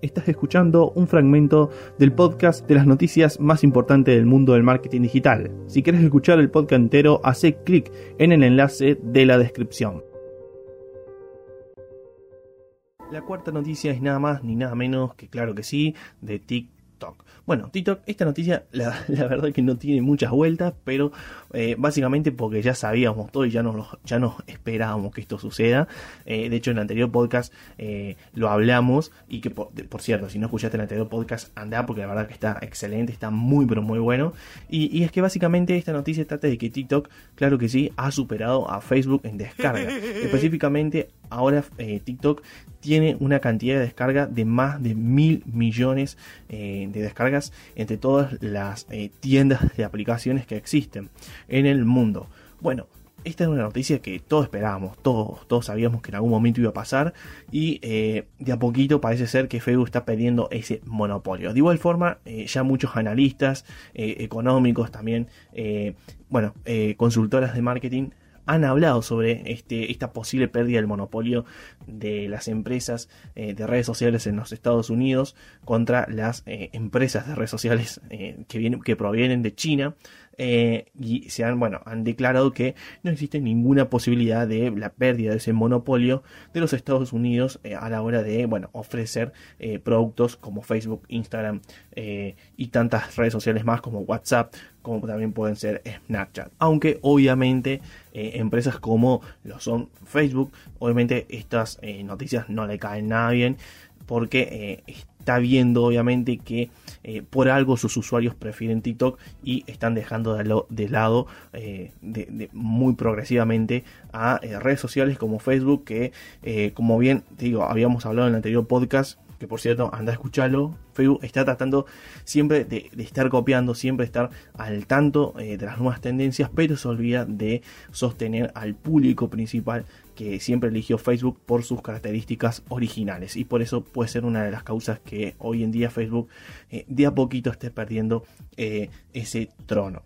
Estás 0.00 0.28
escuchando 0.28 0.92
un 0.92 1.08
fragmento 1.08 1.70
del 1.98 2.12
podcast 2.12 2.64
de 2.68 2.76
las 2.76 2.86
noticias 2.86 3.40
más 3.40 3.64
importantes 3.64 4.14
del 4.14 4.26
mundo 4.26 4.52
del 4.52 4.62
marketing 4.62 5.02
digital. 5.02 5.50
Si 5.66 5.82
quieres 5.82 6.04
escuchar 6.04 6.38
el 6.38 6.50
podcast 6.50 6.80
entero, 6.80 7.20
hace 7.24 7.56
clic 7.64 7.90
en 8.18 8.30
el 8.30 8.44
enlace 8.44 8.96
de 9.02 9.26
la 9.26 9.38
descripción. 9.38 10.04
La 13.10 13.22
cuarta 13.22 13.50
noticia 13.50 13.90
es 13.90 14.00
nada 14.00 14.20
más 14.20 14.44
ni 14.44 14.54
nada 14.54 14.76
menos 14.76 15.16
que, 15.16 15.28
claro 15.28 15.56
que 15.56 15.64
sí, 15.64 15.96
de 16.20 16.38
TikTok 16.38 16.77
bueno, 17.46 17.70
TikTok, 17.70 18.00
esta 18.04 18.26
noticia 18.26 18.64
la, 18.72 18.94
verdad 19.08 19.52
que 19.52 19.62
no 19.62 19.78
tiene 19.78 20.02
muchas 20.02 20.30
vueltas, 20.30 20.74
pero 20.84 21.12
eh, 21.54 21.76
básicamente 21.78 22.30
porque 22.30 22.60
ya 22.60 22.74
sabíamos 22.74 23.32
todo 23.32 23.46
y 23.46 23.50
ya 23.50 23.62
nos, 23.62 23.96
ya 24.04 24.18
nos 24.18 24.34
esperábamos 24.46 25.14
que 25.14 25.22
esto 25.22 25.38
suceda. 25.38 25.88
Eh, 26.26 26.50
de 26.50 26.56
hecho, 26.56 26.70
en 26.70 26.76
el 26.76 26.82
anterior 26.82 27.10
podcast 27.10 27.52
eh, 27.78 28.16
lo 28.34 28.50
hablamos 28.50 29.12
y 29.28 29.40
que, 29.40 29.50
por, 29.50 29.70
cierto, 30.02 30.28
si 30.28 30.38
no 30.38 30.46
escuchaste 30.46 30.76
el 30.76 30.82
anterior 30.82 31.08
podcast, 31.08 31.56
anda 31.58 31.86
porque 31.86 32.02
la 32.02 32.08
verdad 32.08 32.26
que 32.26 32.34
está 32.34 32.58
excelente, 32.60 33.12
está 33.12 33.30
muy, 33.30 33.64
pero 33.64 33.80
muy 33.80 33.98
bueno. 33.98 34.34
Y, 34.68 35.02
es 35.02 35.12
que 35.12 35.22
básicamente 35.22 35.76
esta 35.76 35.92
noticia 35.92 36.26
trata 36.26 36.48
de 36.48 36.58
que 36.58 36.68
TikTok, 36.68 37.08
claro 37.34 37.56
que 37.56 37.70
sí, 37.70 37.92
ha 37.96 38.10
superado 38.10 38.70
a 38.70 38.80
Facebook 38.82 39.22
en 39.24 39.38
descarga. 39.38 39.88
Específicamente, 40.22 41.08
ahora 41.30 41.64
TikTok 42.04 42.42
tiene 42.80 43.16
una 43.20 43.40
cantidad 43.40 43.74
de 43.76 43.80
descarga 43.80 44.26
de 44.26 44.44
más 44.44 44.82
de 44.82 44.94
mil 44.94 45.42
millones 45.46 46.16
de 46.48 46.90
descargas 46.92 47.52
entre 47.74 47.96
todas 47.96 48.42
las 48.42 48.86
eh, 48.90 49.10
tiendas 49.20 49.76
de 49.76 49.84
aplicaciones 49.84 50.46
que 50.46 50.56
existen 50.56 51.10
en 51.48 51.66
el 51.66 51.84
mundo. 51.84 52.28
Bueno, 52.60 52.86
esta 53.24 53.44
es 53.44 53.50
una 53.50 53.62
noticia 53.62 54.00
que 54.00 54.20
todos 54.20 54.44
esperábamos, 54.44 54.96
todos, 55.02 55.46
todos 55.48 55.66
sabíamos 55.66 56.02
que 56.02 56.10
en 56.10 56.16
algún 56.16 56.30
momento 56.30 56.60
iba 56.60 56.70
a 56.70 56.74
pasar 56.74 57.14
y 57.50 57.80
eh, 57.82 58.26
de 58.38 58.52
a 58.52 58.58
poquito 58.58 59.00
parece 59.00 59.26
ser 59.26 59.48
que 59.48 59.60
Facebook 59.60 59.86
está 59.86 60.04
perdiendo 60.04 60.48
ese 60.50 60.80
monopolio. 60.86 61.52
De 61.52 61.58
igual 61.58 61.78
forma, 61.78 62.18
eh, 62.24 62.46
ya 62.46 62.62
muchos 62.62 62.96
analistas 62.96 63.64
económicos 63.94 64.90
también, 64.90 65.28
bueno, 66.28 66.54
consultoras 66.96 67.54
de 67.54 67.62
marketing 67.62 68.10
han 68.48 68.64
hablado 68.64 69.02
sobre 69.02 69.52
este, 69.52 69.92
esta 69.92 70.12
posible 70.12 70.48
pérdida 70.48 70.78
del 70.78 70.86
monopolio 70.86 71.44
de 71.86 72.28
las 72.28 72.48
empresas 72.48 73.10
eh, 73.34 73.52
de 73.52 73.66
redes 73.66 73.84
sociales 73.84 74.26
en 74.26 74.36
los 74.36 74.52
Estados 74.52 74.88
Unidos 74.88 75.36
contra 75.66 76.06
las 76.08 76.42
eh, 76.46 76.70
empresas 76.72 77.28
de 77.28 77.34
redes 77.34 77.50
sociales 77.50 78.00
eh, 78.08 78.44
que, 78.48 78.58
vienen, 78.58 78.80
que 78.80 78.96
provienen 78.96 79.42
de 79.42 79.54
China 79.54 79.94
y 80.38 81.30
se 81.30 81.44
han, 81.44 81.58
bueno, 81.58 81.80
han 81.84 82.04
declarado 82.04 82.52
que 82.52 82.74
no 83.02 83.10
existe 83.10 83.40
ninguna 83.40 83.90
posibilidad 83.90 84.46
de 84.46 84.70
la 84.70 84.90
pérdida 84.90 85.32
de 85.32 85.38
ese 85.38 85.52
monopolio 85.52 86.22
de 86.54 86.60
los 86.60 86.72
Estados 86.72 87.12
Unidos 87.12 87.60
a 87.78 87.90
la 87.90 88.02
hora 88.02 88.22
de, 88.22 88.46
bueno, 88.46 88.70
ofrecer 88.72 89.32
productos 89.82 90.36
como 90.36 90.62
Facebook, 90.62 91.02
Instagram 91.08 91.60
y 92.56 92.66
tantas 92.68 93.16
redes 93.16 93.32
sociales 93.32 93.64
más 93.64 93.80
como 93.80 94.00
WhatsApp, 94.00 94.54
como 94.82 95.06
también 95.06 95.32
pueden 95.32 95.56
ser 95.56 95.82
Snapchat. 96.06 96.50
Aunque 96.58 96.98
obviamente 97.02 97.80
eh, 98.12 98.32
empresas 98.34 98.78
como 98.78 99.20
lo 99.44 99.60
son 99.60 99.90
Facebook, 100.06 100.52
obviamente 100.78 101.26
estas 101.28 101.78
eh, 101.82 102.02
noticias 102.02 102.48
no 102.48 102.66
le 102.66 102.78
caen 102.78 103.08
nada 103.08 103.30
bien 103.30 103.56
porque 104.06 104.82
eh, 104.88 104.94
está 105.18 105.38
viendo 105.38 105.84
obviamente 105.84 106.38
que 106.38 106.70
por 107.30 107.48
algo 107.48 107.76
sus 107.76 107.96
usuarios 107.96 108.34
prefieren 108.34 108.82
TikTok 108.82 109.18
y 109.42 109.64
están 109.66 109.94
dejando 109.94 110.34
de, 110.34 110.88
lado 110.88 111.26
de, 111.52 112.50
muy 112.52 112.94
progresivamente 112.94 113.84
a 114.12 114.38
redes 114.60 114.80
sociales 114.80 115.18
como 115.18 115.38
Facebook 115.38 115.84
que 115.84 116.12
como 116.74 116.98
bien 116.98 117.24
digo 117.38 117.62
habíamos 117.64 118.04
hablado 118.06 118.28
en 118.28 118.34
el 118.34 118.36
anterior 118.36 118.66
podcast 118.66 119.18
que 119.38 119.46
por 119.46 119.60
cierto, 119.60 119.90
anda 119.92 120.12
a 120.12 120.14
escucharlo. 120.14 120.74
Facebook 120.92 121.20
está 121.22 121.44
tratando 121.44 121.86
siempre 122.24 122.64
de, 122.64 122.90
estar 122.98 123.28
copiando, 123.28 123.74
siempre 123.74 124.04
estar 124.04 124.30
al 124.54 124.86
tanto 124.86 125.34
eh, 125.38 125.56
de 125.56 125.66
las 125.66 125.78
nuevas 125.78 126.00
tendencias, 126.00 126.50
pero 126.54 126.76
se 126.76 126.88
olvida 126.88 127.24
de 127.24 127.62
sostener 127.92 128.50
al 128.54 128.74
público 128.74 129.28
principal 129.28 129.84
que 130.16 130.40
siempre 130.40 130.70
eligió 130.70 130.98
Facebook 130.98 131.38
por 131.46 131.62
sus 131.62 131.80
características 131.80 132.64
originales. 132.68 133.36
Y 133.36 133.44
por 133.44 133.62
eso 133.62 133.84
puede 133.84 134.08
ser 134.08 134.24
una 134.24 134.42
de 134.42 134.50
las 134.50 134.64
causas 134.64 134.98
que 134.98 135.36
hoy 135.38 135.62
en 135.62 135.70
día 135.70 135.90
Facebook 135.90 136.28
eh, 136.70 136.84
de 136.88 137.06
a 137.06 137.14
poquito 137.14 137.50
esté 137.50 137.70
perdiendo 137.70 138.24
eh, 138.56 138.90
ese 139.12 139.50
trono. 139.66 140.02